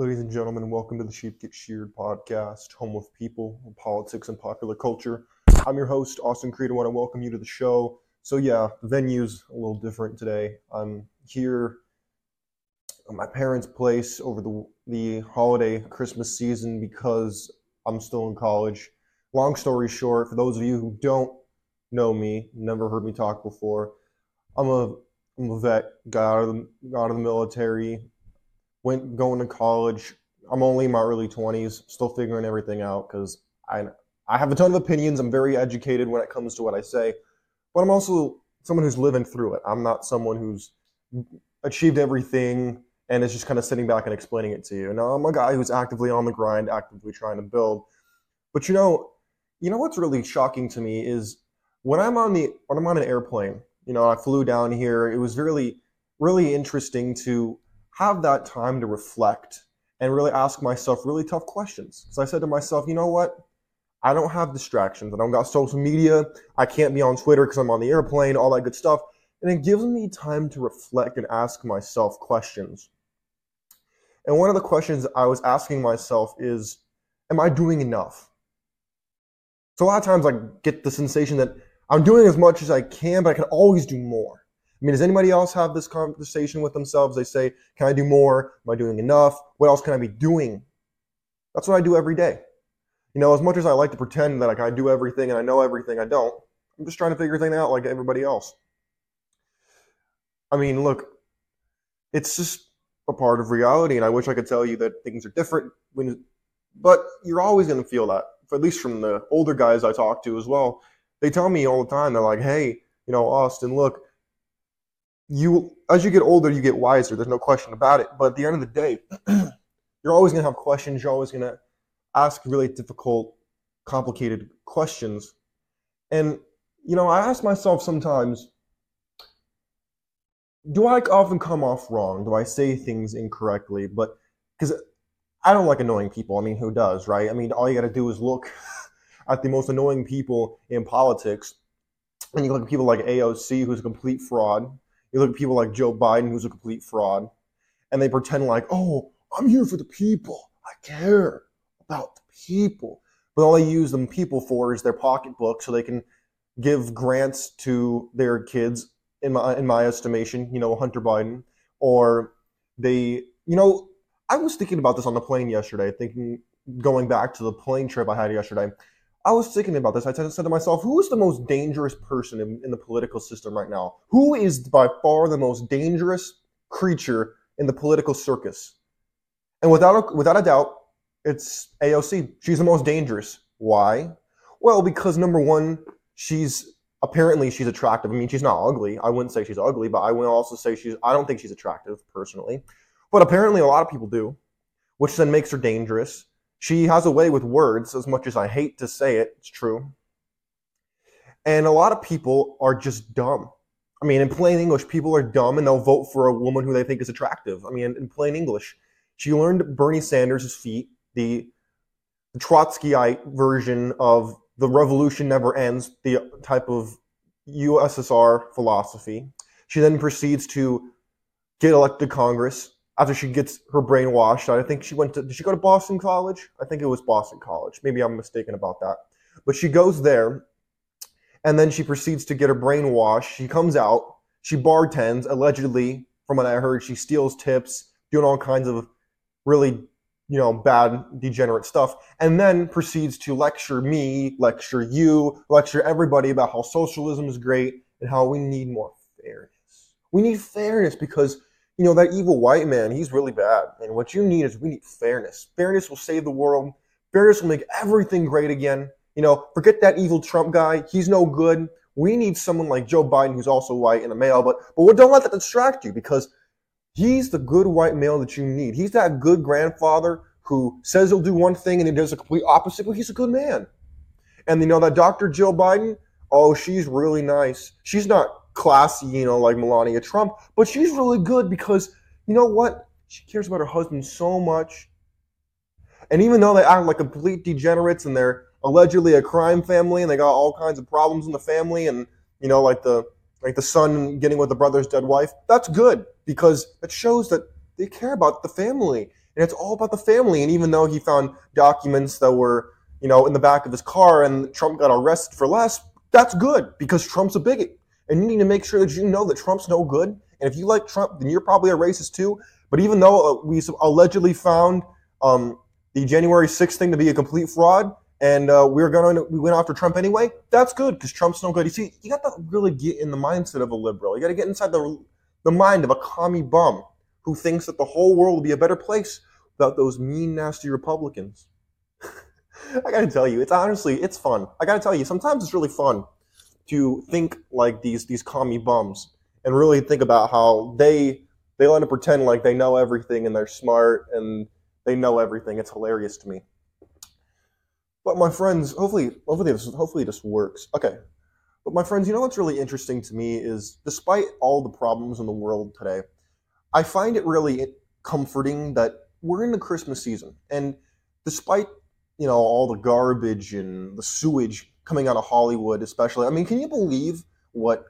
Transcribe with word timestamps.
Ladies 0.00 0.20
and 0.20 0.30
gentlemen, 0.30 0.70
welcome 0.70 0.96
to 0.98 1.02
the 1.02 1.10
Sheep 1.10 1.40
Get 1.40 1.52
Sheared 1.52 1.92
podcast, 1.92 2.72
home 2.72 2.94
of 2.94 3.12
people, 3.14 3.60
politics, 3.76 4.28
and 4.28 4.38
popular 4.38 4.76
culture. 4.76 5.24
I'm 5.66 5.76
your 5.76 5.86
host, 5.86 6.20
Austin 6.22 6.52
Creed. 6.52 6.70
I 6.70 6.74
want 6.74 6.86
to 6.86 6.90
welcome 6.90 7.20
you 7.20 7.32
to 7.32 7.36
the 7.36 7.44
show. 7.44 7.98
So, 8.22 8.36
yeah, 8.36 8.68
the 8.80 8.86
venue's 8.86 9.42
a 9.50 9.54
little 9.54 9.80
different 9.80 10.16
today. 10.16 10.58
I'm 10.72 11.08
here 11.26 11.78
at 13.08 13.16
my 13.16 13.26
parents' 13.26 13.66
place 13.66 14.20
over 14.20 14.40
the, 14.40 14.64
the 14.86 15.20
holiday 15.32 15.80
Christmas 15.80 16.38
season 16.38 16.78
because 16.78 17.52
I'm 17.84 18.00
still 18.00 18.28
in 18.28 18.36
college. 18.36 18.90
Long 19.32 19.56
story 19.56 19.88
short, 19.88 20.28
for 20.28 20.36
those 20.36 20.56
of 20.56 20.62
you 20.62 20.78
who 20.78 20.96
don't 21.02 21.32
know 21.90 22.14
me, 22.14 22.50
never 22.54 22.88
heard 22.88 23.04
me 23.04 23.10
talk 23.10 23.42
before, 23.42 23.94
I'm 24.56 24.68
a, 24.68 24.94
I'm 25.40 25.50
a 25.50 25.58
vet, 25.58 25.86
got 26.08 26.36
out 26.36 26.42
of 26.44 26.54
the, 26.54 26.68
got 26.88 27.06
out 27.06 27.10
of 27.10 27.16
the 27.16 27.22
military, 27.24 28.04
went 28.82 29.16
going 29.16 29.40
to 29.40 29.46
college. 29.46 30.14
I'm 30.50 30.62
only 30.62 30.86
in 30.86 30.92
my 30.92 31.00
early 31.00 31.28
20s, 31.28 31.82
still 31.88 32.08
figuring 32.08 32.44
everything 32.44 32.80
out 32.80 33.08
because 33.08 33.42
I 33.68 33.84
I 34.28 34.38
have 34.38 34.52
a 34.52 34.54
ton 34.54 34.74
of 34.74 34.82
opinions. 34.82 35.20
I'm 35.20 35.30
very 35.30 35.56
educated 35.56 36.06
when 36.06 36.22
it 36.22 36.30
comes 36.30 36.54
to 36.56 36.62
what 36.62 36.74
I 36.74 36.80
say, 36.82 37.14
but 37.74 37.80
I'm 37.80 37.90
also 37.90 38.40
someone 38.62 38.84
who's 38.84 38.98
living 38.98 39.24
through 39.24 39.54
it. 39.54 39.62
I'm 39.66 39.82
not 39.82 40.04
someone 40.04 40.36
who's 40.36 40.72
achieved 41.64 41.98
everything 41.98 42.82
and 43.08 43.24
is 43.24 43.32
just 43.32 43.46
kind 43.46 43.58
of 43.58 43.64
sitting 43.64 43.86
back 43.86 44.04
and 44.04 44.12
explaining 44.12 44.52
it 44.52 44.64
to 44.64 44.76
you. 44.76 44.92
Now 44.92 45.12
I'm 45.12 45.24
a 45.24 45.32
guy 45.32 45.54
who's 45.54 45.70
actively 45.70 46.10
on 46.10 46.26
the 46.26 46.32
grind, 46.32 46.68
actively 46.68 47.12
trying 47.12 47.36
to 47.36 47.42
build. 47.42 47.84
But 48.52 48.68
you 48.68 48.74
know, 48.74 49.10
you 49.60 49.70
know 49.70 49.78
what's 49.78 49.98
really 49.98 50.22
shocking 50.22 50.68
to 50.70 50.80
me 50.80 51.06
is 51.06 51.38
when 51.82 52.00
I'm 52.00 52.16
on 52.16 52.32
the 52.32 52.50
when 52.66 52.78
I'm 52.78 52.86
on 52.86 52.98
an 52.98 53.04
airplane. 53.04 53.62
You 53.86 53.94
know, 53.94 54.08
I 54.08 54.16
flew 54.16 54.44
down 54.44 54.70
here. 54.72 55.10
It 55.10 55.18
was 55.18 55.38
really 55.38 55.80
really 56.18 56.54
interesting 56.54 57.14
to 57.14 57.58
have 57.98 58.22
that 58.22 58.46
time 58.46 58.80
to 58.80 58.86
reflect 58.86 59.64
and 59.98 60.14
really 60.14 60.30
ask 60.30 60.62
myself 60.62 61.00
really 61.04 61.24
tough 61.24 61.44
questions. 61.46 62.06
So 62.10 62.22
I 62.22 62.26
said 62.26 62.42
to 62.42 62.46
myself, 62.46 62.84
you 62.86 62.94
know 62.94 63.08
what? 63.08 63.36
I 64.04 64.14
don't 64.14 64.30
have 64.30 64.52
distractions. 64.52 65.12
I 65.12 65.16
don't 65.16 65.32
got 65.32 65.48
social 65.48 65.80
media. 65.80 66.24
I 66.56 66.64
can't 66.64 66.94
be 66.94 67.02
on 67.02 67.16
Twitter 67.16 67.44
because 67.44 67.58
I'm 67.58 67.70
on 67.70 67.80
the 67.80 67.88
airplane, 67.88 68.36
all 68.36 68.54
that 68.54 68.62
good 68.62 68.76
stuff. 68.76 69.00
And 69.42 69.50
it 69.50 69.64
gives 69.64 69.84
me 69.84 70.08
time 70.08 70.48
to 70.50 70.60
reflect 70.60 71.16
and 71.16 71.26
ask 71.28 71.64
myself 71.64 72.16
questions. 72.20 72.88
And 74.26 74.38
one 74.38 74.48
of 74.48 74.54
the 74.54 74.60
questions 74.60 75.04
I 75.16 75.26
was 75.26 75.42
asking 75.42 75.82
myself 75.82 76.34
is, 76.38 76.78
am 77.32 77.40
I 77.40 77.48
doing 77.48 77.80
enough? 77.80 78.30
So 79.76 79.84
a 79.84 79.86
lot 79.86 79.98
of 79.98 80.04
times 80.04 80.24
I 80.24 80.38
get 80.62 80.84
the 80.84 80.90
sensation 80.92 81.36
that 81.38 81.56
I'm 81.90 82.04
doing 82.04 82.28
as 82.28 82.36
much 82.36 82.62
as 82.62 82.70
I 82.70 82.82
can, 82.82 83.24
but 83.24 83.30
I 83.30 83.34
can 83.34 83.44
always 83.44 83.86
do 83.86 83.98
more. 83.98 84.44
I 84.80 84.84
mean, 84.84 84.92
does 84.92 85.02
anybody 85.02 85.30
else 85.30 85.52
have 85.54 85.74
this 85.74 85.88
conversation 85.88 86.60
with 86.60 86.72
themselves? 86.72 87.16
They 87.16 87.24
say, 87.24 87.52
Can 87.76 87.88
I 87.88 87.92
do 87.92 88.04
more? 88.04 88.54
Am 88.66 88.72
I 88.72 88.76
doing 88.76 88.98
enough? 89.00 89.40
What 89.56 89.66
else 89.66 89.80
can 89.80 89.92
I 89.92 89.98
be 89.98 90.08
doing? 90.08 90.62
That's 91.54 91.66
what 91.66 91.74
I 91.74 91.80
do 91.80 91.96
every 91.96 92.14
day. 92.14 92.38
You 93.14 93.20
know, 93.20 93.34
as 93.34 93.42
much 93.42 93.56
as 93.56 93.66
I 93.66 93.72
like 93.72 93.90
to 93.90 93.96
pretend 93.96 94.40
that 94.40 94.46
like 94.46 94.60
I 94.60 94.70
do 94.70 94.88
everything 94.88 95.30
and 95.30 95.38
I 95.38 95.42
know 95.42 95.60
everything, 95.60 95.98
I 95.98 96.04
don't. 96.04 96.32
I'm 96.78 96.84
just 96.84 96.96
trying 96.96 97.10
to 97.10 97.16
figure 97.16 97.38
things 97.38 97.56
out 97.56 97.72
like 97.72 97.86
everybody 97.86 98.22
else. 98.22 98.54
I 100.52 100.56
mean, 100.56 100.84
look, 100.84 101.06
it's 102.12 102.36
just 102.36 102.70
a 103.08 103.12
part 103.12 103.40
of 103.40 103.50
reality, 103.50 103.96
and 103.96 104.04
I 104.04 104.08
wish 104.08 104.28
I 104.28 104.34
could 104.34 104.46
tell 104.46 104.64
you 104.64 104.76
that 104.76 105.02
things 105.02 105.26
are 105.26 105.30
different. 105.30 105.72
When, 105.94 106.22
but 106.80 107.00
you're 107.24 107.40
always 107.40 107.66
going 107.66 107.82
to 107.82 107.88
feel 107.88 108.06
that. 108.08 108.24
At 108.52 108.60
least 108.60 108.80
from 108.80 109.00
the 109.00 109.26
older 109.30 109.52
guys 109.52 109.82
I 109.82 109.92
talk 109.92 110.22
to 110.24 110.38
as 110.38 110.46
well, 110.46 110.80
they 111.20 111.28
tell 111.28 111.48
me 111.48 111.66
all 111.66 111.82
the 111.84 111.90
time. 111.90 112.12
They're 112.12 112.22
like, 112.22 112.40
"Hey, 112.40 112.82
you 113.06 113.12
know, 113.12 113.26
Austin, 113.26 113.74
look, 113.74 114.02
you 115.28 115.76
as 115.90 116.04
you 116.04 116.10
get 116.10 116.22
older, 116.22 116.50
you 116.50 116.60
get 116.60 116.76
wiser. 116.76 117.16
There's 117.16 117.28
no 117.28 117.38
question 117.38 117.72
about 117.72 118.00
it. 118.00 118.08
But 118.18 118.26
at 118.26 118.36
the 118.36 118.46
end 118.46 118.54
of 118.54 118.60
the 118.60 118.66
day, 118.66 118.98
you're 120.02 120.12
always 120.12 120.32
going 120.32 120.42
to 120.42 120.48
have 120.48 120.56
questions. 120.56 121.02
You're 121.02 121.12
always 121.12 121.30
going 121.30 121.42
to 121.42 121.58
ask 122.14 122.42
really 122.46 122.68
difficult, 122.68 123.34
complicated 123.84 124.50
questions. 124.64 125.34
And 126.10 126.38
you 126.84 126.96
know, 126.96 127.08
I 127.08 127.20
ask 127.20 127.44
myself 127.44 127.82
sometimes, 127.82 128.50
do 130.72 130.86
I 130.86 131.00
often 131.00 131.38
come 131.38 131.62
off 131.62 131.90
wrong? 131.90 132.24
Do 132.24 132.34
I 132.34 132.44
say 132.44 132.76
things 132.76 133.14
incorrectly? 133.14 133.86
But 133.86 134.16
because 134.58 134.74
I 135.44 135.52
don't 135.52 135.66
like 135.66 135.80
annoying 135.80 136.10
people. 136.10 136.38
I 136.38 136.42
mean, 136.42 136.56
who 136.56 136.70
does, 136.70 137.06
right? 137.06 137.30
I 137.30 137.32
mean, 137.32 137.52
all 137.52 137.68
you 137.68 137.74
got 137.74 137.86
to 137.86 137.92
do 137.92 138.08
is 138.10 138.20
look 138.20 138.50
at 139.28 139.42
the 139.42 139.48
most 139.48 139.68
annoying 139.68 140.04
people 140.04 140.60
in 140.70 140.84
politics, 140.84 141.54
and 142.34 142.44
you 142.44 142.52
look 142.52 142.62
at 142.62 142.68
people 142.68 142.84
like 142.84 143.00
AOC, 143.00 143.64
who's 143.64 143.80
a 143.80 143.82
complete 143.82 144.20
fraud 144.20 144.70
you 145.12 145.20
look 145.20 145.30
at 145.30 145.36
people 145.36 145.54
like 145.54 145.72
Joe 145.72 145.94
Biden, 145.94 146.30
who's 146.30 146.44
a 146.44 146.50
complete 146.50 146.82
fraud, 146.82 147.28
and 147.92 148.00
they 148.00 148.08
pretend 148.08 148.46
like, 148.46 148.66
oh, 148.70 149.12
I'm 149.36 149.48
here 149.48 149.64
for 149.64 149.76
the 149.76 149.84
people. 149.84 150.50
I 150.64 150.72
care 150.86 151.42
about 151.88 152.16
the 152.16 152.22
people. 152.46 153.02
But 153.34 153.44
all 153.44 153.52
they 153.52 153.68
use 153.68 153.90
them 153.90 154.06
people 154.06 154.40
for 154.40 154.74
is 154.74 154.82
their 154.82 154.92
pocketbook 154.92 155.62
so 155.62 155.70
they 155.72 155.82
can 155.82 156.02
give 156.60 156.92
grants 156.92 157.50
to 157.50 158.10
their 158.14 158.42
kids, 158.42 158.90
in 159.22 159.32
my 159.32 159.56
in 159.56 159.66
my 159.66 159.86
estimation, 159.86 160.52
you 160.52 160.60
know, 160.60 160.74
Hunter 160.76 161.00
Biden. 161.00 161.44
Or 161.80 162.32
they 162.76 163.22
you 163.46 163.56
know, 163.56 163.88
I 164.28 164.36
was 164.36 164.56
thinking 164.56 164.78
about 164.78 164.96
this 164.96 165.06
on 165.06 165.14
the 165.14 165.20
plane 165.20 165.48
yesterday, 165.48 165.92
thinking 165.96 166.40
going 166.78 167.08
back 167.08 167.32
to 167.34 167.44
the 167.44 167.52
plane 167.52 167.88
trip 167.88 168.08
I 168.08 168.16
had 168.16 168.32
yesterday. 168.32 168.70
I 169.28 169.32
was 169.32 169.48
thinking 169.48 169.76
about 169.76 169.92
this. 169.92 170.06
I 170.06 170.12
said 170.14 170.42
to 170.42 170.48
myself, 170.48 170.82
who 170.82 170.98
is 171.00 171.10
the 171.10 171.16
most 171.16 171.46
dangerous 171.46 171.94
person 171.94 172.40
in, 172.40 172.62
in, 172.64 172.70
the 172.70 172.78
political 172.78 173.20
system 173.20 173.54
right 173.54 173.68
now? 173.68 173.96
Who 174.08 174.34
is 174.34 174.58
by 174.60 174.88
far 175.02 175.28
the 175.28 175.36
most 175.36 175.68
dangerous 175.68 176.40
creature 176.70 177.34
in 177.58 177.66
the 177.66 177.74
political 177.74 178.14
circus? 178.14 178.76
And 179.60 179.70
without 179.70 179.96
a, 179.96 180.16
without 180.16 180.38
a 180.38 180.42
doubt, 180.42 180.74
it's 181.26 181.74
AOC. 181.82 182.36
She's 182.40 182.56
the 182.56 182.64
most 182.64 182.86
dangerous. 182.86 183.40
Why? 183.58 184.12
Well, 184.60 184.80
because 184.80 185.18
number 185.18 185.42
one, 185.42 185.78
she's 186.14 186.76
apparently 187.02 187.50
she's 187.50 187.66
attractive. 187.66 188.10
I 188.10 188.14
mean, 188.14 188.28
she's 188.28 188.42
not 188.42 188.66
ugly. 188.66 188.98
I 189.00 189.10
wouldn't 189.10 189.32
say 189.32 189.44
she's 189.44 189.58
ugly, 189.58 189.88
but 189.88 190.00
I 190.00 190.10
will 190.10 190.30
also 190.30 190.56
say 190.56 190.74
she's. 190.74 190.94
I 191.02 191.12
don't 191.12 191.28
think 191.28 191.38
she's 191.38 191.52
attractive 191.52 191.98
personally, 192.14 192.62
but 193.12 193.20
apparently 193.20 193.60
a 193.60 193.66
lot 193.66 193.82
of 193.82 193.90
people 193.90 194.06
do, 194.06 194.34
which 194.96 195.16
then 195.16 195.30
makes 195.30 195.50
her 195.50 195.58
dangerous. 195.58 196.24
She 196.58 196.84
has 196.84 197.06
a 197.06 197.10
way 197.10 197.30
with 197.30 197.44
words, 197.44 197.94
as 197.94 198.06
much 198.06 198.26
as 198.26 198.36
I 198.36 198.48
hate 198.48 198.78
to 198.78 198.88
say 198.88 199.16
it, 199.16 199.34
it's 199.38 199.48
true. 199.48 199.92
And 201.44 201.66
a 201.66 201.70
lot 201.70 201.92
of 201.92 202.02
people 202.02 202.56
are 202.60 202.74
just 202.74 203.14
dumb. 203.14 203.50
I 204.02 204.06
mean, 204.06 204.20
in 204.20 204.28
plain 204.28 204.58
English, 204.58 204.86
people 204.88 205.14
are 205.14 205.22
dumb 205.22 205.58
and 205.58 205.66
they'll 205.66 205.80
vote 205.80 206.04
for 206.12 206.26
a 206.26 206.32
woman 206.32 206.64
who 206.64 206.72
they 206.72 206.84
think 206.84 207.00
is 207.00 207.08
attractive. 207.08 207.64
I 207.64 207.70
mean, 207.70 207.96
in 207.96 208.08
plain 208.08 208.36
English, 208.36 208.76
she 209.16 209.32
learned 209.32 209.76
Bernie 209.76 210.00
Sanders' 210.00 210.54
feet, 210.54 210.88
the, 211.14 211.48
the 212.32 212.38
Trotskyite 212.38 213.24
version 213.34 213.92
of 213.98 214.36
the 214.58 214.68
revolution 214.68 215.28
never 215.28 215.56
ends, 215.56 215.92
the 216.04 216.30
type 216.42 216.68
of 216.68 216.96
USSR 217.48 218.52
philosophy. 218.54 219.28
She 219.68 219.80
then 219.80 219.98
proceeds 219.98 220.46
to 220.48 220.90
get 221.60 221.72
elected 221.72 222.08
to 222.08 222.14
Congress, 222.14 222.74
after 222.98 223.14
she 223.14 223.28
gets 223.28 223.60
her 223.72 223.80
brain 223.80 224.12
washed. 224.12 224.48
I 224.48 224.62
think 224.62 224.82
she 224.82 224.94
went 224.94 225.14
to, 225.14 225.22
did 225.22 225.34
she 225.34 225.44
go 225.44 225.52
to 225.52 225.56
Boston 225.56 225.98
College? 225.98 226.48
I 226.60 226.64
think 226.64 226.82
it 226.82 226.86
was 226.86 227.00
Boston 227.00 227.38
College. 227.40 227.80
Maybe 227.82 228.00
I'm 228.00 228.16
mistaken 228.16 228.54
about 228.54 228.80
that. 228.80 228.96
But 229.46 229.54
she 229.54 229.68
goes 229.68 230.02
there 230.02 230.44
and 231.44 231.58
then 231.58 231.70
she 231.70 231.84
proceeds 231.84 232.24
to 232.26 232.34
get 232.34 232.48
her 232.48 232.54
brain 232.54 232.90
washed. 232.90 233.36
She 233.36 233.46
comes 233.46 233.76
out, 233.76 234.16
she 234.42 234.56
bartends, 234.56 235.26
allegedly, 235.30 236.06
from 236.26 236.36
what 236.36 236.46
I 236.46 236.54
heard, 236.54 236.82
she 236.82 236.94
steals 236.94 237.36
tips, 237.36 237.92
doing 238.10 238.24
all 238.24 238.36
kinds 238.36 238.66
of 238.68 238.88
really, 239.44 239.70
you 240.28 240.38
know, 240.38 240.52
bad, 240.52 241.04
degenerate 241.20 241.64
stuff, 241.64 241.96
and 242.20 242.38
then 242.38 242.68
proceeds 242.68 243.16
to 243.18 243.34
lecture 243.34 243.80
me, 243.80 244.36
lecture 244.38 244.82
you, 244.82 245.42
lecture 245.48 245.82
everybody 245.82 246.30
about 246.30 246.52
how 246.52 246.62
socialism 246.62 247.26
is 247.26 247.38
great 247.38 247.84
and 248.00 248.10
how 248.10 248.26
we 248.26 248.38
need 248.38 248.68
more 248.68 248.92
fairness. 249.22 249.50
We 250.12 250.22
need 250.22 250.40
fairness 250.40 250.94
because 250.94 251.40
you 251.78 251.84
know, 251.84 251.94
that 251.94 252.12
evil 252.12 252.40
white 252.40 252.66
man, 252.66 252.90
he's 252.90 253.12
really 253.12 253.30
bad. 253.30 253.66
And 253.80 253.94
what 253.94 254.12
you 254.12 254.24
need 254.24 254.44
is 254.44 254.58
we 254.58 254.70
need 254.70 254.84
fairness. 254.84 255.46
Fairness 255.56 255.88
will 255.88 255.96
save 255.96 256.24
the 256.24 256.30
world. 256.30 256.72
Fairness 257.12 257.40
will 257.40 257.48
make 257.48 257.64
everything 257.80 258.26
great 258.26 258.50
again. 258.50 258.90
You 259.14 259.22
know, 259.22 259.46
forget 259.54 259.80
that 259.80 259.96
evil 259.96 260.20
Trump 260.20 260.52
guy. 260.52 260.82
He's 260.90 261.08
no 261.08 261.24
good. 261.24 261.68
We 261.94 262.16
need 262.16 262.36
someone 262.36 262.68
like 262.68 262.86
Joe 262.86 263.08
Biden 263.08 263.34
who's 263.34 263.46
also 263.46 263.74
white 263.74 264.02
and 264.02 264.12
a 264.12 264.14
male, 264.14 264.42
but 264.42 264.56
but 264.76 264.96
don't 264.96 265.10
let 265.10 265.22
that 265.22 265.32
distract 265.32 265.84
you 265.84 265.92
because 265.92 266.28
he's 266.94 267.30
the 267.30 267.38
good 267.38 267.66
white 267.66 267.96
male 267.96 268.18
that 268.18 268.36
you 268.36 268.44
need. 268.44 268.74
He's 268.74 268.92
that 268.92 269.20
good 269.20 269.42
grandfather 269.42 270.22
who 270.42 270.80
says 270.82 271.10
he'll 271.10 271.20
do 271.20 271.34
one 271.34 271.54
thing 271.54 271.80
and 271.80 271.88
he 271.88 271.94
does 271.94 272.10
the 272.10 272.16
complete 272.16 272.42
opposite, 272.46 272.86
but 272.86 272.92
he's 272.92 273.10
a 273.10 273.14
good 273.14 273.30
man. 273.30 273.66
And 274.46 274.60
you 274.60 274.66
know 274.66 274.80
that 274.80 274.94
Dr. 274.94 275.28
Jill 275.28 275.52
Biden, 275.52 275.96
oh, 276.32 276.54
she's 276.54 276.86
really 276.86 277.22
nice. 277.22 277.72
She's 277.82 278.06
not 278.06 278.47
classy, 278.58 279.06
you 279.06 279.24
know, 279.24 279.38
like 279.38 279.56
Melania 279.56 280.00
Trump, 280.00 280.32
but 280.56 280.66
she's 280.66 280.90
really 280.90 281.18
good 281.18 281.48
because 281.48 281.94
you 282.26 282.34
know 282.34 282.44
what? 282.44 282.88
She 283.06 283.24
cares 283.24 283.46
about 283.46 283.60
her 283.60 283.66
husband 283.66 284.04
so 284.04 284.40
much. 284.40 284.90
And 286.10 286.20
even 286.20 286.40
though 286.40 286.54
they 286.54 286.64
act 286.64 286.84
like 286.84 286.98
complete 286.98 287.44
degenerates 287.44 288.04
and 288.04 288.16
they're 288.16 288.46
allegedly 288.64 289.14
a 289.14 289.22
crime 289.22 289.62
family 289.62 290.02
and 290.02 290.10
they 290.10 290.16
got 290.16 290.32
all 290.32 290.52
kinds 290.52 290.78
of 290.78 290.88
problems 290.88 291.26
in 291.26 291.32
the 291.32 291.38
family 291.38 291.86
and 291.86 292.06
you 292.40 292.48
know 292.48 292.60
like 292.60 292.82
the 292.82 293.04
like 293.42 293.54
the 293.54 293.62
son 293.62 294.18
getting 294.18 294.36
with 294.36 294.48
the 294.48 294.56
brother's 294.56 294.88
dead 294.88 295.04
wife, 295.04 295.30
that's 295.48 295.68
good 295.68 296.04
because 296.26 296.74
it 296.82 296.90
shows 296.90 297.28
that 297.28 297.48
they 297.76 297.86
care 297.86 298.12
about 298.12 298.42
the 298.42 298.48
family 298.48 299.02
and 299.36 299.44
it's 299.44 299.52
all 299.52 299.74
about 299.74 299.92
the 299.92 299.96
family. 299.96 300.42
And 300.42 300.50
even 300.50 300.72
though 300.72 300.86
he 300.86 300.98
found 300.98 301.30
documents 301.54 302.18
that 302.18 302.32
were, 302.32 302.72
you 303.00 303.06
know, 303.06 303.26
in 303.26 303.32
the 303.32 303.38
back 303.38 303.66
of 303.66 303.70
his 303.72 303.82
car 303.82 304.24
and 304.24 304.52
Trump 304.52 304.80
got 304.80 304.90
arrested 304.90 305.36
for 305.36 305.46
less, 305.46 305.80
that's 306.10 306.34
good 306.34 306.76
because 306.78 307.06
Trump's 307.06 307.36
a 307.36 307.40
bigot. 307.40 307.77
And 308.08 308.20
you 308.22 308.26
need 308.26 308.38
to 308.38 308.44
make 308.44 308.64
sure 308.64 308.80
that 308.80 308.94
you 308.94 309.04
know 309.04 309.24
that 309.26 309.36
Trump's 309.36 309.68
no 309.68 309.84
good. 309.84 310.08
And 310.08 310.50
if 310.50 310.56
you 310.56 310.66
like 310.66 310.86
Trump, 310.86 311.20
then 311.20 311.28
you're 311.28 311.40
probably 311.40 311.70
a 311.70 311.76
racist 311.76 312.12
too. 312.12 312.40
But 312.70 312.80
even 312.80 313.00
though 313.00 313.40
uh, 313.40 313.46
we 313.46 313.60
allegedly 313.80 314.34
found 314.34 314.82
um, 315.22 315.58
the 315.94 316.04
January 316.04 316.46
6th 316.46 316.76
thing 316.76 316.90
to 316.90 316.96
be 316.96 317.08
a 317.08 317.14
complete 317.14 317.48
fraud, 317.48 317.94
and 318.20 318.50
uh, 318.50 318.68
we 318.70 318.82
are 318.82 318.90
going 318.90 319.16
to 319.16 319.22
we 319.30 319.38
went 319.38 319.54
after 319.54 319.72
Trump 319.72 319.96
anyway. 319.96 320.30
That's 320.50 320.72
good 320.72 320.94
because 320.94 321.12
Trump's 321.12 321.42
no 321.42 321.52
good. 321.52 321.66
You 321.66 321.70
see, 321.70 321.92
you 322.02 322.10
got 322.10 322.22
to 322.24 322.32
really 322.48 322.72
get 322.72 322.98
in 322.98 323.10
the 323.10 323.16
mindset 323.16 323.62
of 323.62 323.70
a 323.70 323.76
liberal. 323.76 324.16
You 324.16 324.20
got 324.20 324.28
to 324.28 324.34
get 324.34 324.48
inside 324.48 324.72
the 324.72 324.98
the 325.44 325.52
mind 325.52 325.84
of 325.84 325.90
a 325.90 325.96
commie 325.96 326.42
bum 326.42 326.82
who 327.22 327.34
thinks 327.34 327.66
that 327.66 327.78
the 327.78 327.84
whole 327.84 328.16
world 328.16 328.36
will 328.36 328.42
be 328.42 328.50
a 328.50 328.56
better 328.56 328.74
place 328.74 329.20
without 329.56 329.76
those 329.76 329.98
mean, 329.98 330.34
nasty 330.34 330.68
Republicans. 330.68 331.46
I 332.02 332.90
got 332.90 333.00
to 333.00 333.06
tell 333.06 333.28
you, 333.28 333.40
it's 333.40 333.52
honestly 333.52 334.02
it's 334.02 334.18
fun. 334.18 334.48
I 334.60 334.64
got 334.64 334.74
to 334.74 334.80
tell 334.80 334.94
you, 334.94 335.04
sometimes 335.04 335.44
it's 335.44 335.54
really 335.54 335.68
fun 335.68 336.04
to 336.68 337.02
think 337.10 337.36
like 337.50 337.82
these 337.82 338.06
these 338.06 338.22
commie 338.22 338.58
bums 338.58 339.10
and 339.44 339.56
really 339.56 339.80
think 339.80 340.02
about 340.02 340.30
how 340.30 340.74
they 340.78 341.22
they 341.58 341.66
want 341.66 341.82
to 341.82 341.86
pretend 341.86 342.24
like 342.24 342.42
they 342.42 342.54
know 342.54 342.76
everything 342.76 343.26
and 343.26 343.34
they're 343.34 343.46
smart 343.46 344.06
and 344.12 344.46
they 344.86 344.96
know 344.96 345.18
everything. 345.18 345.58
It's 345.58 345.70
hilarious 345.70 346.16
to 346.18 346.28
me. 346.28 346.40
But 348.04 348.16
my 348.16 348.30
friends, 348.30 348.72
hopefully, 348.72 349.10
hopefully 349.26 349.52
this, 349.52 349.66
hopefully 349.74 350.04
this 350.04 350.24
works. 350.24 350.68
Okay. 350.74 350.96
But 351.64 351.74
my 351.74 351.84
friends, 351.84 352.08
you 352.08 352.14
know 352.14 352.20
what's 352.22 352.38
really 352.38 352.58
interesting 352.58 353.02
to 353.02 353.14
me 353.14 353.36
is 353.36 353.78
despite 353.84 354.24
all 354.40 354.62
the 354.62 354.70
problems 354.70 355.20
in 355.20 355.26
the 355.26 355.32
world 355.32 355.74
today, 355.78 356.00
I 356.72 356.82
find 356.82 357.16
it 357.16 357.26
really 357.26 357.66
comforting 358.02 358.72
that 358.74 358.92
we're 359.20 359.44
in 359.44 359.52
the 359.52 359.58
Christmas 359.58 360.02
season. 360.02 360.34
And 360.50 360.76
despite, 361.26 361.66
you 362.16 362.26
know, 362.26 362.38
all 362.38 362.68
the 362.68 362.80
garbage 362.80 363.52
and 363.52 363.98
the 363.98 364.02
sewage 364.02 364.72
coming 364.88 365.06
out 365.06 365.16
of 365.16 365.24
Hollywood, 365.24 365.82
especially, 365.82 366.26
I 366.26 366.30
mean, 366.30 366.46
can 366.46 366.58
you 366.58 366.66
believe 366.66 367.22
what 367.52 367.84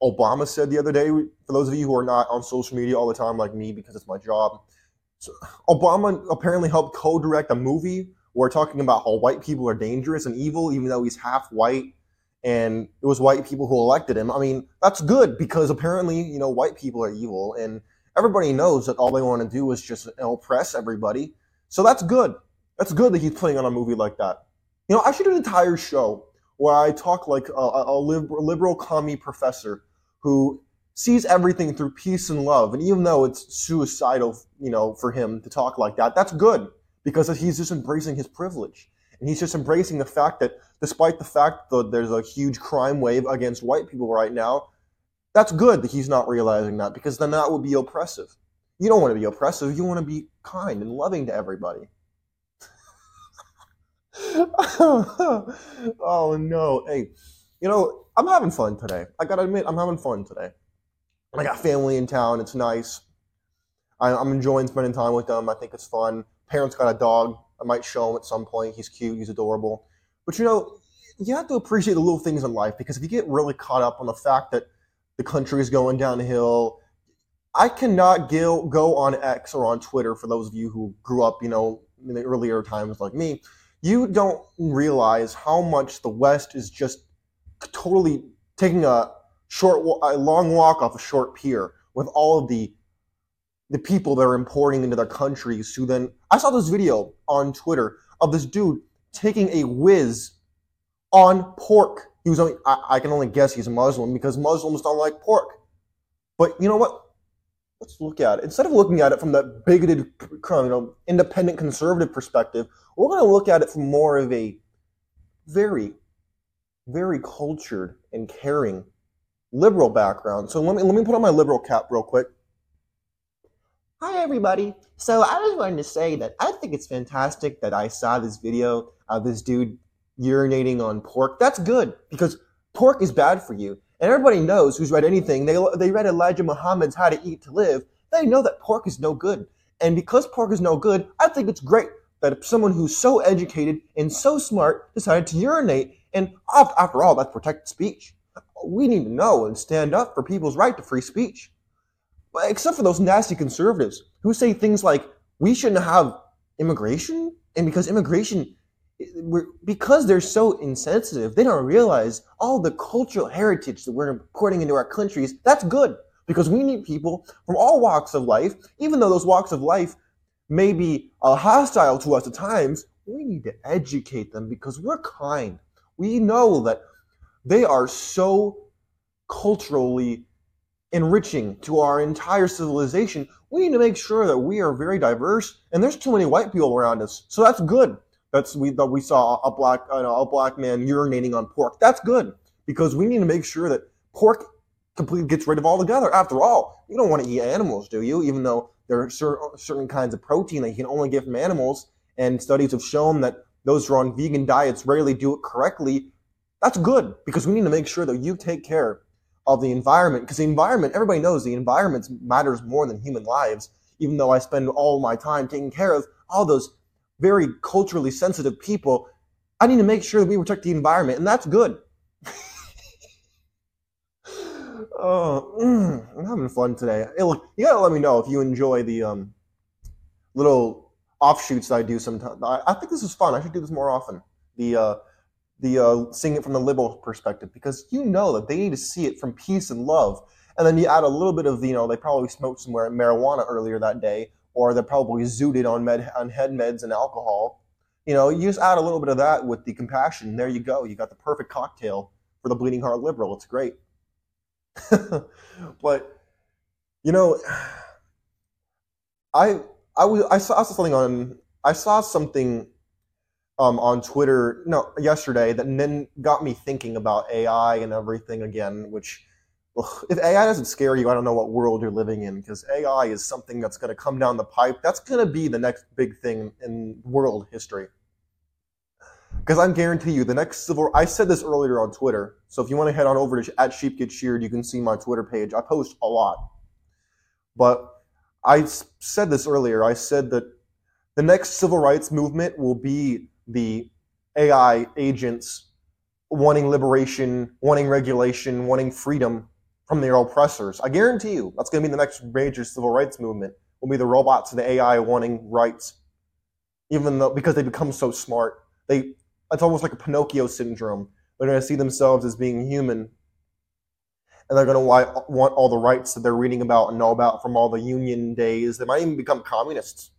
Obama 0.00 0.46
said 0.46 0.70
the 0.70 0.78
other 0.78 0.92
day? 0.92 1.08
For 1.08 1.52
those 1.52 1.68
of 1.68 1.74
you 1.74 1.86
who 1.86 1.96
are 1.96 2.04
not 2.04 2.28
on 2.30 2.42
social 2.42 2.76
media 2.76 2.96
all 2.96 3.08
the 3.08 3.14
time 3.14 3.36
like 3.36 3.54
me 3.54 3.72
because 3.72 3.96
it's 3.96 4.06
my 4.06 4.16
job, 4.16 4.60
so 5.18 5.32
Obama 5.68 6.24
apparently 6.30 6.70
helped 6.70 6.96
co-direct 6.96 7.50
a 7.50 7.54
movie 7.54 8.08
where 8.32 8.48
talking 8.48 8.80
about 8.80 9.02
how 9.04 9.18
white 9.18 9.42
people 9.42 9.68
are 9.68 9.74
dangerous 9.74 10.24
and 10.24 10.36
evil, 10.36 10.72
even 10.72 10.88
though 10.88 11.02
he's 11.02 11.16
half 11.16 11.48
white, 11.50 11.94
and 12.44 12.88
it 13.02 13.06
was 13.06 13.20
white 13.20 13.44
people 13.44 13.66
who 13.66 13.76
elected 13.76 14.16
him. 14.16 14.30
I 14.30 14.38
mean, 14.38 14.68
that's 14.80 15.00
good 15.00 15.36
because 15.36 15.68
apparently, 15.68 16.22
you 16.22 16.38
know, 16.38 16.48
white 16.48 16.76
people 16.76 17.02
are 17.04 17.12
evil, 17.12 17.54
and 17.54 17.80
everybody 18.16 18.52
knows 18.52 18.86
that 18.86 18.96
all 18.96 19.10
they 19.10 19.20
want 19.20 19.42
to 19.42 19.48
do 19.48 19.70
is 19.72 19.82
just 19.82 20.08
oppress 20.18 20.74
everybody. 20.74 21.34
So 21.68 21.82
that's 21.82 22.02
good. 22.04 22.34
That's 22.78 22.92
good 22.92 23.12
that 23.12 23.20
he's 23.20 23.32
putting 23.32 23.58
on 23.58 23.66
a 23.66 23.70
movie 23.70 23.94
like 23.94 24.16
that. 24.18 24.44
You 24.90 24.96
know, 24.96 25.02
I 25.02 25.12
should 25.12 25.22
do 25.22 25.30
an 25.30 25.36
entire 25.36 25.76
show 25.76 26.26
where 26.56 26.74
I 26.74 26.90
talk 26.90 27.28
like 27.28 27.48
a, 27.48 27.52
a 27.52 27.96
liberal, 27.96 28.74
commie 28.74 29.14
professor 29.14 29.84
who 30.18 30.64
sees 30.94 31.24
everything 31.24 31.72
through 31.76 31.92
peace 31.92 32.28
and 32.28 32.44
love. 32.44 32.74
And 32.74 32.82
even 32.82 33.04
though 33.04 33.24
it's 33.24 33.54
suicidal, 33.54 34.36
you 34.58 34.68
know, 34.68 34.94
for 34.94 35.12
him 35.12 35.40
to 35.42 35.48
talk 35.48 35.78
like 35.78 35.94
that, 35.94 36.16
that's 36.16 36.32
good 36.32 36.66
because 37.04 37.28
he's 37.38 37.56
just 37.56 37.70
embracing 37.70 38.16
his 38.16 38.26
privilege. 38.26 38.90
And 39.20 39.28
he's 39.28 39.38
just 39.38 39.54
embracing 39.54 39.98
the 39.98 40.04
fact 40.04 40.40
that 40.40 40.58
despite 40.80 41.18
the 41.18 41.24
fact 41.24 41.70
that 41.70 41.92
there's 41.92 42.10
a 42.10 42.20
huge 42.20 42.58
crime 42.58 43.00
wave 43.00 43.26
against 43.26 43.62
white 43.62 43.88
people 43.88 44.12
right 44.12 44.32
now, 44.32 44.70
that's 45.34 45.52
good 45.52 45.82
that 45.82 45.92
he's 45.92 46.08
not 46.08 46.26
realizing 46.26 46.76
that 46.78 46.94
because 46.94 47.16
then 47.16 47.30
that 47.30 47.52
would 47.52 47.62
be 47.62 47.74
oppressive. 47.74 48.34
You 48.80 48.88
don't 48.88 49.00
want 49.00 49.14
to 49.14 49.20
be 49.20 49.26
oppressive. 49.26 49.76
You 49.76 49.84
want 49.84 50.00
to 50.00 50.04
be 50.04 50.26
kind 50.42 50.82
and 50.82 50.90
loving 50.90 51.26
to 51.26 51.32
everybody. 51.32 51.82
oh 56.00 56.36
no. 56.38 56.84
Hey, 56.86 57.10
you 57.60 57.68
know, 57.68 58.06
I'm 58.16 58.26
having 58.26 58.50
fun 58.50 58.76
today. 58.76 59.06
I 59.18 59.24
gotta 59.24 59.42
admit, 59.42 59.64
I'm 59.66 59.76
having 59.76 59.98
fun 59.98 60.24
today. 60.24 60.50
I 61.36 61.44
got 61.44 61.58
family 61.58 61.96
in 61.96 62.06
town. 62.06 62.40
It's 62.40 62.54
nice. 62.54 63.00
I, 64.00 64.10
am 64.20 64.32
enjoying 64.32 64.66
spending 64.66 64.92
time 64.92 65.12
with 65.12 65.26
them. 65.26 65.48
I 65.48 65.54
think 65.54 65.74
it's 65.74 65.86
fun. 65.86 66.24
Parents 66.48 66.74
got 66.74 66.94
a 66.94 66.98
dog. 66.98 67.36
I 67.60 67.64
might 67.64 67.84
show 67.84 68.10
him 68.10 68.16
at 68.16 68.24
some 68.24 68.44
point. 68.44 68.74
He's 68.74 68.88
cute. 68.88 69.18
He's 69.18 69.28
adorable. 69.28 69.86
But 70.26 70.38
you 70.38 70.44
know, 70.44 70.78
you 71.18 71.36
have 71.36 71.48
to 71.48 71.54
appreciate 71.54 71.94
the 71.94 72.00
little 72.00 72.18
things 72.18 72.44
in 72.44 72.52
life 72.52 72.74
because 72.78 72.96
if 72.96 73.02
you 73.02 73.08
get 73.08 73.26
really 73.28 73.54
caught 73.54 73.82
up 73.82 73.98
on 74.00 74.06
the 74.06 74.14
fact 74.14 74.52
that 74.52 74.64
the 75.18 75.24
country 75.24 75.60
is 75.60 75.70
going 75.70 75.98
downhill, 75.98 76.80
I 77.54 77.68
cannot 77.68 78.30
go, 78.30 78.66
go 78.66 78.96
on 78.96 79.16
X 79.22 79.54
or 79.54 79.66
on 79.66 79.80
Twitter 79.80 80.14
for 80.14 80.26
those 80.28 80.48
of 80.48 80.54
you 80.54 80.70
who 80.70 80.94
grew 81.02 81.22
up, 81.22 81.42
you 81.42 81.48
know, 81.48 81.82
in 82.06 82.14
the 82.14 82.22
earlier 82.22 82.62
times 82.62 83.00
like 83.00 83.12
me. 83.12 83.42
You 83.82 84.06
don't 84.06 84.42
realize 84.58 85.34
how 85.34 85.62
much 85.62 86.02
the 86.02 86.08
West 86.08 86.54
is 86.54 86.70
just 86.70 87.04
totally 87.72 88.22
taking 88.56 88.84
a 88.84 89.10
short, 89.48 89.84
a 90.02 90.16
long 90.16 90.52
walk 90.52 90.82
off 90.82 90.94
a 90.94 90.98
short 90.98 91.34
pier 91.34 91.72
with 91.94 92.08
all 92.14 92.38
of 92.38 92.48
the 92.48 92.72
the 93.70 93.78
people 93.78 94.16
they're 94.16 94.34
importing 94.34 94.82
into 94.82 94.96
their 94.96 95.06
countries 95.06 95.72
who 95.74 95.86
then 95.86 96.10
I 96.32 96.38
saw 96.38 96.50
this 96.50 96.68
video 96.68 97.14
on 97.28 97.52
Twitter 97.52 97.98
of 98.20 98.32
this 98.32 98.44
dude 98.44 98.80
taking 99.12 99.48
a 99.50 99.62
whiz 99.62 100.32
on 101.12 101.44
pork. 101.56 102.08
He 102.24 102.30
was 102.30 102.40
only 102.40 102.54
I, 102.66 102.82
I 102.90 103.00
can 103.00 103.12
only 103.12 103.28
guess 103.28 103.54
he's 103.54 103.68
a 103.68 103.70
Muslim 103.70 104.12
because 104.12 104.36
Muslims 104.36 104.82
don't 104.82 104.98
like 104.98 105.20
pork. 105.20 105.46
But 106.36 106.56
you 106.60 106.68
know 106.68 106.76
what? 106.76 107.00
Let's 107.80 108.00
look 108.00 108.20
at 108.20 108.38
it. 108.38 108.44
Instead 108.44 108.66
of 108.66 108.72
looking 108.72 109.00
at 109.00 109.12
it 109.12 109.20
from 109.20 109.32
that 109.32 109.64
bigoted, 109.64 110.12
you 110.20 110.40
know, 110.50 110.94
independent 111.06 111.58
conservative 111.58 112.12
perspective, 112.12 112.66
we're 112.96 113.08
going 113.08 113.24
to 113.24 113.30
look 113.30 113.48
at 113.48 113.62
it 113.62 113.70
from 113.70 113.90
more 113.90 114.18
of 114.18 114.30
a 114.32 114.58
very, 115.46 115.92
very 116.86 117.20
cultured 117.20 117.96
and 118.12 118.28
caring 118.28 118.84
liberal 119.52 119.88
background. 119.88 120.50
So 120.50 120.60
let 120.60 120.76
me 120.76 120.82
let 120.82 120.94
me 120.94 121.04
put 121.04 121.14
on 121.14 121.22
my 121.22 121.30
liberal 121.30 121.58
cap 121.58 121.86
real 121.90 122.02
quick. 122.02 122.26
Hi 124.02 124.22
everybody. 124.22 124.74
So 124.96 125.22
I 125.22 125.38
just 125.46 125.56
wanted 125.56 125.76
to 125.78 125.84
say 125.84 126.16
that 126.16 126.34
I 126.40 126.52
think 126.52 126.74
it's 126.74 126.86
fantastic 126.86 127.60
that 127.60 127.74
I 127.74 127.88
saw 127.88 128.18
this 128.18 128.36
video 128.36 128.92
of 129.08 129.24
this 129.24 129.42
dude 129.42 129.78
urinating 130.18 130.80
on 130.80 131.00
pork. 131.00 131.38
That's 131.38 131.58
good 131.58 131.94
because 132.10 132.38
pork 132.74 133.02
is 133.02 133.10
bad 133.10 133.42
for 133.42 133.54
you. 133.54 133.78
And 134.00 134.10
everybody 134.10 134.40
knows 134.40 134.76
who's 134.76 134.90
read 134.90 135.04
anything. 135.04 135.46
They 135.46 135.58
they 135.76 135.90
read 135.90 136.06
Elijah 136.06 136.42
Muhammad's 136.42 136.94
How 136.94 137.10
to 137.10 137.20
Eat 137.22 137.42
to 137.42 137.52
Live. 137.52 137.84
They 138.12 138.26
know 138.26 138.42
that 138.42 138.60
pork 138.60 138.86
is 138.86 138.98
no 138.98 139.14
good. 139.14 139.46
And 139.80 139.94
because 139.94 140.26
pork 140.26 140.52
is 140.52 140.60
no 140.60 140.76
good, 140.76 141.06
I 141.18 141.28
think 141.28 141.48
it's 141.48 141.60
great 141.60 141.88
that 142.20 142.44
someone 142.44 142.72
who's 142.72 142.96
so 142.96 143.20
educated 143.20 143.80
and 143.96 144.12
so 144.12 144.38
smart 144.38 144.92
decided 144.94 145.26
to 145.28 145.38
urinate. 145.38 145.98
And 146.12 146.32
after 146.54 147.02
all, 147.02 147.14
that's 147.14 147.32
protected 147.32 147.68
speech 147.68 148.14
we 148.64 148.88
need 148.88 149.04
to 149.04 149.10
know 149.10 149.46
and 149.46 149.56
stand 149.56 149.94
up 149.94 150.14
for 150.14 150.22
people's 150.22 150.56
right 150.56 150.76
to 150.76 150.82
free 150.82 151.00
speech. 151.00 151.50
But 152.32 152.50
except 152.50 152.76
for 152.76 152.82
those 152.82 153.00
nasty 153.00 153.34
conservatives 153.34 154.02
who 154.22 154.34
say 154.34 154.52
things 154.52 154.84
like 154.84 155.08
we 155.38 155.54
shouldn't 155.54 155.82
have 155.82 156.18
immigration, 156.58 157.34
and 157.56 157.66
because 157.66 157.88
immigration, 157.88 158.54
because 159.64 160.06
they're 160.06 160.20
so 160.20 160.58
insensitive, 160.58 161.34
they 161.34 161.44
don't 161.44 161.64
realize 161.64 162.22
all 162.38 162.60
the 162.60 162.72
cultural 162.72 163.26
heritage 163.26 163.84
that 163.84 163.92
we're 163.92 164.08
importing 164.08 164.62
into 164.62 164.74
our 164.74 164.84
countries. 164.84 165.34
That's 165.44 165.64
good 165.64 165.96
because 166.26 166.48
we 166.48 166.62
need 166.62 166.84
people 166.84 167.26
from 167.46 167.56
all 167.56 167.80
walks 167.80 168.14
of 168.14 168.24
life, 168.24 168.54
even 168.78 169.00
though 169.00 169.10
those 169.10 169.26
walks 169.26 169.52
of 169.52 169.62
life 169.62 169.96
may 170.48 170.72
be 170.72 171.12
uh, 171.22 171.34
hostile 171.34 171.98
to 171.98 172.14
us 172.14 172.26
at 172.26 172.34
times. 172.34 172.84
We 173.06 173.24
need 173.24 173.44
to 173.44 173.54
educate 173.64 174.32
them 174.32 174.48
because 174.48 174.78
we're 174.78 175.02
kind. 175.02 175.58
We 175.96 176.18
know 176.18 176.60
that 176.60 176.82
they 177.44 177.64
are 177.64 177.88
so 177.88 178.58
culturally 179.28 180.24
enriching 180.92 181.56
to 181.60 181.80
our 181.80 182.00
entire 182.00 182.48
civilization. 182.48 183.28
We 183.50 183.62
need 183.62 183.72
to 183.72 183.78
make 183.78 183.96
sure 183.96 184.26
that 184.26 184.38
we 184.38 184.60
are 184.60 184.72
very 184.72 184.98
diverse, 184.98 185.62
and 185.72 185.82
there's 185.82 185.96
too 185.96 186.12
many 186.12 186.26
white 186.26 186.52
people 186.52 186.76
around 186.76 187.00
us. 187.02 187.24
So 187.28 187.42
that's 187.42 187.60
good. 187.60 187.96
That's 188.32 188.54
we 188.54 188.70
that 188.70 188.86
we 188.86 189.00
saw 189.00 189.40
a 189.40 189.50
black 189.50 189.80
a 189.90 190.26
black 190.26 190.58
man 190.58 190.86
urinating 190.86 191.34
on 191.34 191.46
pork. 191.46 191.80
That's 191.80 192.00
good 192.00 192.32
because 192.66 192.94
we 192.94 193.06
need 193.06 193.18
to 193.18 193.24
make 193.24 193.44
sure 193.44 193.68
that 193.68 193.82
pork 194.14 194.44
completely 194.96 195.28
gets 195.28 195.46
rid 195.46 195.58
of 195.58 195.66
all 195.66 195.72
altogether. 195.72 196.12
After 196.14 196.42
all, 196.42 196.84
you 196.88 196.96
don't 196.96 197.10
want 197.10 197.24
to 197.24 197.28
eat 197.28 197.40
animals, 197.40 197.88
do 197.88 198.02
you? 198.02 198.22
Even 198.22 198.42
though 198.42 198.70
there 198.88 199.00
are 199.02 199.10
certain 199.10 199.56
certain 199.56 199.88
kinds 199.88 200.14
of 200.14 200.22
protein 200.22 200.62
that 200.62 200.70
you 200.70 200.76
can 200.76 200.86
only 200.86 201.08
get 201.08 201.24
from 201.24 201.36
animals, 201.36 201.90
and 202.18 202.40
studies 202.40 202.72
have 202.72 202.82
shown 202.82 203.20
that 203.22 203.38
those 203.64 203.86
who 203.86 203.94
are 203.94 203.98
on 203.98 204.16
vegan 204.16 204.46
diets 204.46 204.86
rarely 204.86 205.14
do 205.14 205.34
it 205.34 205.42
correctly 205.42 206.12
that's 206.62 206.76
good 206.76 207.14
because 207.24 207.46
we 207.46 207.54
need 207.54 207.64
to 207.64 207.70
make 207.70 207.86
sure 207.86 208.04
that 208.04 208.18
you 208.18 208.36
take 208.36 208.62
care 208.64 209.00
of 209.46 209.62
the 209.62 209.72
environment 209.72 210.24
because 210.24 210.36
the 210.36 210.44
environment, 210.44 210.94
everybody 210.94 211.18
knows 211.18 211.42
the 211.42 211.54
environment 211.54 212.06
matters 212.20 212.62
more 212.62 212.86
than 212.86 213.00
human 213.00 213.24
lives, 213.24 213.70
even 213.98 214.18
though 214.18 214.30
I 214.30 214.38
spend 214.38 214.68
all 214.68 215.00
my 215.00 215.16
time 215.16 215.48
taking 215.48 215.70
care 215.70 215.94
of 215.94 216.06
all 216.28 216.44
those 216.44 216.76
very 217.20 217.48
culturally 217.62 218.10
sensitive 218.10 218.58
people. 218.58 219.08
I 219.60 219.66
need 219.66 219.76
to 219.76 219.84
make 219.84 220.02
sure 220.02 220.20
that 220.20 220.28
we 220.28 220.36
protect 220.36 220.62
the 220.62 220.70
environment, 220.70 221.18
and 221.18 221.26
that's 221.26 221.46
good. 221.46 221.78
oh, 224.98 225.54
mm, 225.60 226.18
I'm 226.18 226.26
having 226.26 226.48
fun 226.48 226.74
today. 226.74 227.06
Hey, 227.16 227.22
look, 227.24 227.44
you 227.56 227.66
gotta 227.66 227.80
let 227.80 227.92
me 227.92 228.00
know 228.00 228.18
if 228.18 228.28
you 228.28 228.40
enjoy 228.40 228.82
the 228.82 229.02
um 229.02 229.34
little 230.34 230.92
offshoots 231.20 231.68
that 231.68 231.74
I 231.76 231.82
do 231.82 231.98
sometimes. 231.98 232.42
I, 232.42 232.60
I 232.66 232.74
think 232.74 232.90
this 232.90 233.02
is 233.02 233.14
fun. 233.14 233.34
I 233.34 233.42
should 233.42 233.52
do 233.52 233.60
this 233.60 233.70
more 233.70 233.90
often. 233.90 234.22
The 234.56 234.76
uh, 234.76 234.94
the 235.60 235.78
uh, 235.78 236.12
seeing 236.12 236.36
it 236.36 236.42
from 236.42 236.54
the 236.54 236.60
liberal 236.60 236.96
perspective 236.96 237.52
because 237.52 237.86
you 237.90 238.04
know 238.04 238.32
that 238.32 238.48
they 238.48 238.56
need 238.56 238.70
to 238.70 238.76
see 238.76 239.06
it 239.06 239.18
from 239.18 239.34
peace 239.34 239.70
and 239.70 239.82
love, 239.82 240.22
and 240.56 240.66
then 240.66 240.78
you 240.78 240.86
add 240.86 241.04
a 241.04 241.08
little 241.08 241.32
bit 241.34 241.46
of 241.46 241.62
you 241.62 241.74
know 241.74 241.86
they 241.86 241.96
probably 241.96 242.28
smoked 242.28 242.60
somewhere 242.60 242.90
marijuana 242.90 243.44
earlier 243.46 243.78
that 243.78 244.00
day, 244.00 244.30
or 244.60 244.74
they're 244.74 244.82
probably 244.82 245.22
zooted 245.22 245.70
on 245.70 245.82
med 245.82 246.10
on 246.14 246.28
head 246.28 246.50
meds 246.50 246.82
and 246.82 246.92
alcohol. 246.92 247.64
You 248.04 248.12
know, 248.12 248.28
you 248.28 248.42
just 248.42 248.60
add 248.60 248.76
a 248.76 248.80
little 248.80 249.00
bit 249.00 249.08
of 249.08 249.16
that 249.16 249.46
with 249.46 249.64
the 249.64 249.72
compassion. 249.72 250.36
There 250.36 250.48
you 250.48 250.60
go. 250.60 250.84
You 250.84 250.94
got 250.94 251.08
the 251.08 251.16
perfect 251.16 251.48
cocktail 251.48 252.12
for 252.42 252.50
the 252.50 252.54
bleeding 252.54 252.82
heart 252.82 253.00
liberal. 253.00 253.34
It's 253.34 253.46
great. 253.46 253.76
but 255.82 256.20
you 257.02 257.12
know, 257.12 257.40
I 259.32 259.60
I 259.96 260.04
was 260.04 260.24
I 260.30 260.36
saw 260.36 260.62
something 260.62 260.92
on 260.92 261.38
I 261.64 261.72
saw 261.72 262.02
something 262.02 262.66
um, 263.58 263.78
on 263.78 264.02
Twitter 264.02 264.62
no 264.66 264.92
yesterday 264.98 265.54
that 265.54 265.64
then 265.78 266.06
got 266.20 266.44
me 266.44 266.52
thinking 266.52 266.96
about 266.96 267.30
AI 267.32 267.76
and 267.76 267.94
everything 267.94 268.42
again. 268.42 268.90
Which 268.90 269.24
ugh, 269.76 270.04
if 270.10 270.18
AI 270.18 270.44
doesn't 270.44 270.64
scare 270.66 270.96
you, 270.96 271.08
I 271.08 271.14
don't 271.14 271.24
know 271.24 271.32
what 271.32 271.50
world 271.50 271.82
you're 271.82 271.90
living 271.90 272.22
in 272.22 272.34
because 272.34 272.64
AI 272.74 273.06
is 273.06 273.24
something 273.24 273.60
that's 273.60 273.76
going 273.76 273.88
to 273.88 273.94
come 273.94 274.18
down 274.18 274.36
the 274.36 274.44
pipe. 274.44 274.80
That's 274.82 275.00
going 275.00 275.24
to 275.24 275.30
be 275.30 275.48
the 275.48 275.58
next 275.58 275.84
big 275.96 276.18
thing 276.18 276.52
in 276.62 277.00
world 277.04 277.46
history. 277.50 277.88
Because 279.38 279.58
I 279.58 279.70
guarantee 279.72 280.12
you, 280.12 280.24
the 280.24 280.34
next 280.34 280.66
civil. 280.66 280.90
I 280.94 281.04
said 281.04 281.28
this 281.28 281.42
earlier 281.42 281.80
on 281.80 281.92
Twitter, 281.92 282.36
so 282.48 282.62
if 282.62 282.68
you 282.68 282.76
want 282.76 282.88
to 282.88 282.92
head 282.92 283.06
on 283.06 283.16
over 283.16 283.40
to 283.40 283.60
at 283.60 283.72
Sheep 283.72 283.98
Get 283.98 284.12
Sheared, 284.12 284.42
you 284.42 284.50
can 284.50 284.62
see 284.62 284.80
my 284.80 284.96
Twitter 284.96 285.24
page. 285.24 285.54
I 285.54 285.60
post 285.60 285.96
a 286.02 286.06
lot, 286.06 286.36
but 287.56 288.02
I 288.44 288.64
said 288.64 289.30
this 289.30 289.46
earlier. 289.46 289.84
I 289.84 289.94
said 289.94 290.30
that 290.30 290.44
the 291.14 291.22
next 291.22 291.50
civil 291.50 291.78
rights 291.78 292.10
movement 292.10 292.58
will 292.58 292.74
be 292.74 293.28
the 293.46 293.90
AI 294.36 294.86
agents 294.96 295.70
wanting 296.30 296.68
liberation, 296.68 297.56
wanting 297.60 297.88
regulation, 297.88 298.66
wanting 298.66 298.90
freedom 298.90 299.48
from 299.90 300.00
their 300.00 300.14
oppressors. 300.14 300.80
I 300.80 300.88
guarantee 300.88 301.32
you, 301.32 301.52
that's 301.56 301.68
going 301.68 301.82
to 301.82 301.88
be 301.88 301.90
the 301.90 301.96
next 301.96 302.22
major 302.22 302.62
civil 302.62 302.90
rights 302.90 303.18
movement. 303.18 303.54
Will 303.80 303.88
be 303.88 303.96
the 303.96 304.06
robots 304.06 304.52
and 304.52 304.58
the 304.60 304.70
AI 304.70 305.00
wanting 305.00 305.50
rights, 305.50 305.94
even 306.90 307.18
though 307.18 307.34
because 307.34 307.56
they 307.56 307.64
become 307.64 307.90
so 307.90 308.12
smart, 308.12 308.62
they 308.86 309.14
it's 309.52 309.62
almost 309.62 309.82
like 309.82 309.92
a 309.92 309.96
Pinocchio 309.96 310.46
syndrome. 310.46 311.08
They're 311.38 311.48
going 311.48 311.60
to 311.60 311.66
see 311.66 311.74
themselves 311.74 312.24
as 312.24 312.36
being 312.36 312.70
human, 312.70 313.08
and 314.48 314.56
they're 314.56 314.64
going 314.64 314.76
to 314.76 315.24
want 315.28 315.54
all 315.54 315.68
the 315.68 315.76
rights 315.76 316.14
that 316.14 316.20
they're 316.20 316.36
reading 316.36 316.62
about 316.62 316.90
and 316.90 316.98
know 316.98 317.10
about 317.10 317.42
from 317.42 317.56
all 317.56 317.68
the 317.68 317.80
union 317.80 318.34
days. 318.34 318.78
They 318.78 318.84
might 318.84 319.02
even 319.02 319.16
become 319.16 319.42
communists. 319.42 320.12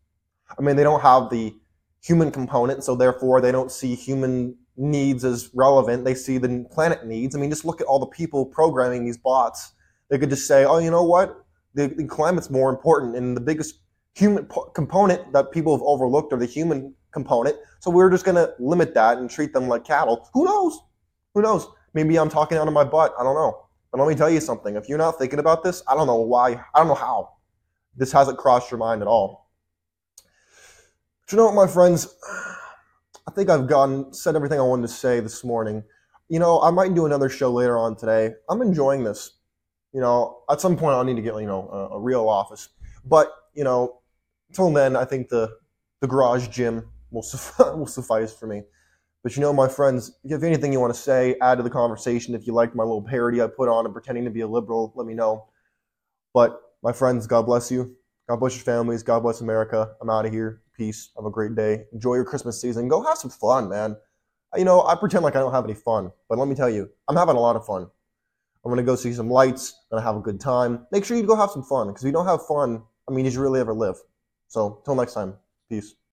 I 0.59 0.61
mean, 0.61 0.75
they 0.75 0.83
don't 0.83 1.01
have 1.01 1.29
the 1.29 1.55
human 2.03 2.29
component, 2.29 2.83
so 2.83 2.95
therefore 2.95 3.39
they 3.39 3.53
don't 3.53 3.71
see 3.71 3.95
human 3.95 4.57
needs 4.77 5.23
as 5.23 5.49
relevant. 5.53 6.05
They 6.05 6.15
see 6.15 6.37
the 6.37 6.65
planet 6.71 7.05
needs. 7.05 7.35
I 7.35 7.39
mean, 7.39 7.49
just 7.49 7.65
look 7.65 7.81
at 7.81 7.87
all 7.87 7.99
the 7.99 8.05
people 8.07 8.45
programming 8.45 9.05
these 9.05 9.17
bots. 9.17 9.73
They 10.09 10.17
could 10.17 10.29
just 10.29 10.47
say, 10.47 10.65
oh, 10.65 10.79
you 10.79 10.91
know 10.91 11.03
what? 11.03 11.45
The, 11.73 11.87
the 11.87 12.05
climate's 12.05 12.49
more 12.49 12.69
important, 12.69 13.15
and 13.15 13.35
the 13.35 13.41
biggest 13.41 13.75
human 14.13 14.47
component 14.75 15.31
that 15.33 15.51
people 15.51 15.75
have 15.75 15.83
overlooked 15.83 16.33
are 16.33 16.37
the 16.37 16.45
human 16.45 16.93
component. 17.11 17.55
So 17.79 17.89
we're 17.91 18.09
just 18.09 18.25
going 18.25 18.35
to 18.35 18.53
limit 18.59 18.93
that 18.93 19.17
and 19.17 19.29
treat 19.29 19.53
them 19.53 19.67
like 19.67 19.85
cattle. 19.85 20.29
Who 20.33 20.45
knows? 20.45 20.79
Who 21.33 21.41
knows? 21.41 21.67
Maybe 21.93 22.17
I'm 22.17 22.29
talking 22.29 22.57
out 22.57 22.67
of 22.67 22.73
my 22.73 22.83
butt. 22.83 23.13
I 23.17 23.23
don't 23.23 23.35
know. 23.35 23.65
But 23.91 23.99
let 23.99 24.07
me 24.07 24.15
tell 24.15 24.29
you 24.29 24.39
something. 24.39 24.75
If 24.75 24.87
you're 24.87 24.97
not 24.97 25.17
thinking 25.17 25.39
about 25.39 25.63
this, 25.63 25.83
I 25.87 25.95
don't 25.95 26.07
know 26.07 26.15
why. 26.15 26.51
I 26.73 26.79
don't 26.79 26.87
know 26.87 26.95
how. 26.95 27.33
This 27.95 28.11
hasn't 28.11 28.37
crossed 28.37 28.71
your 28.71 28.77
mind 28.77 29.01
at 29.01 29.07
all. 29.07 29.49
But 31.21 31.31
you 31.31 31.37
know 31.37 31.45
what, 31.45 31.55
my 31.55 31.67
friends? 31.67 32.13
I 33.31 33.33
think 33.33 33.49
I've 33.49 33.65
gotten 33.65 34.13
said 34.13 34.35
everything 34.35 34.59
I 34.59 34.63
wanted 34.63 34.81
to 34.81 34.93
say 34.93 35.21
this 35.21 35.45
morning. 35.45 35.85
You 36.27 36.39
know, 36.39 36.59
I 36.59 36.69
might 36.69 36.93
do 36.93 37.05
another 37.05 37.29
show 37.29 37.49
later 37.49 37.77
on 37.77 37.95
today. 37.95 38.31
I'm 38.49 38.61
enjoying 38.61 39.05
this. 39.05 39.37
You 39.93 40.01
know, 40.01 40.39
at 40.49 40.59
some 40.59 40.75
point 40.75 40.95
I'll 40.95 41.05
need 41.05 41.15
to 41.15 41.21
get 41.21 41.35
you 41.35 41.45
know 41.45 41.69
a, 41.69 41.95
a 41.95 41.99
real 41.99 42.27
office. 42.27 42.67
But 43.05 43.31
you 43.53 43.63
know, 43.63 44.01
until 44.49 44.69
then, 44.73 44.97
I 44.97 45.05
think 45.05 45.29
the 45.29 45.49
the 46.01 46.07
garage 46.09 46.49
gym 46.49 46.89
will, 47.09 47.23
will 47.59 47.87
suffice 47.87 48.33
for 48.33 48.47
me. 48.47 48.63
But 49.23 49.37
you 49.37 49.41
know, 49.41 49.53
my 49.53 49.69
friends, 49.69 50.09
if 50.25 50.31
you 50.31 50.35
have 50.35 50.43
anything 50.43 50.73
you 50.73 50.81
want 50.81 50.93
to 50.93 50.99
say, 50.99 51.37
add 51.41 51.55
to 51.55 51.63
the 51.63 51.69
conversation. 51.69 52.35
If 52.35 52.45
you 52.45 52.51
liked 52.51 52.75
my 52.75 52.83
little 52.83 53.01
parody 53.01 53.41
I 53.41 53.47
put 53.47 53.69
on 53.69 53.85
and 53.85 53.93
pretending 53.93 54.25
to 54.25 54.29
be 54.29 54.41
a 54.41 54.47
liberal, 54.47 54.91
let 54.97 55.07
me 55.07 55.13
know. 55.13 55.47
But 56.33 56.59
my 56.83 56.91
friends, 56.91 57.27
God 57.27 57.45
bless 57.45 57.71
you. 57.71 57.95
God 58.29 58.37
bless 58.37 58.55
your 58.55 58.63
families. 58.63 59.03
God 59.03 59.21
bless 59.21 59.41
America. 59.41 59.95
I'm 60.01 60.09
out 60.09 60.25
of 60.25 60.31
here. 60.31 60.61
Peace. 60.75 61.09
Have 61.17 61.25
a 61.25 61.31
great 61.31 61.55
day. 61.55 61.85
Enjoy 61.93 62.15
your 62.15 62.25
Christmas 62.25 62.61
season. 62.61 62.87
Go 62.87 63.03
have 63.03 63.17
some 63.17 63.31
fun, 63.31 63.69
man. 63.69 63.97
Uh, 64.53 64.57
you 64.57 64.65
know, 64.65 64.85
I 64.85 64.95
pretend 64.95 65.23
like 65.23 65.35
I 65.35 65.39
don't 65.39 65.53
have 65.53 65.65
any 65.65 65.73
fun, 65.73 66.11
but 66.29 66.37
let 66.37 66.47
me 66.47 66.55
tell 66.55 66.69
you, 66.69 66.89
I'm 67.07 67.15
having 67.15 67.35
a 67.35 67.39
lot 67.39 67.55
of 67.55 67.65
fun. 67.65 67.87
I'm 68.63 68.71
gonna 68.71 68.83
go 68.83 68.95
see 68.95 69.13
some 69.13 69.29
lights. 69.29 69.85
Gonna 69.89 70.03
have 70.03 70.15
a 70.15 70.21
good 70.21 70.39
time. 70.39 70.85
Make 70.91 71.03
sure 71.03 71.17
you 71.17 71.23
go 71.23 71.35
have 71.35 71.51
some 71.51 71.63
fun, 71.63 71.87
because 71.87 72.03
if 72.03 72.07
you 72.07 72.13
don't 72.13 72.27
have 72.27 72.45
fun, 72.45 72.83
I 73.09 73.13
mean, 73.13 73.25
did 73.25 73.33
you 73.33 73.41
really 73.41 73.59
ever 73.59 73.73
live? 73.73 73.95
So, 74.47 74.81
till 74.85 74.95
next 74.95 75.13
time, 75.13 75.35
peace. 75.69 75.95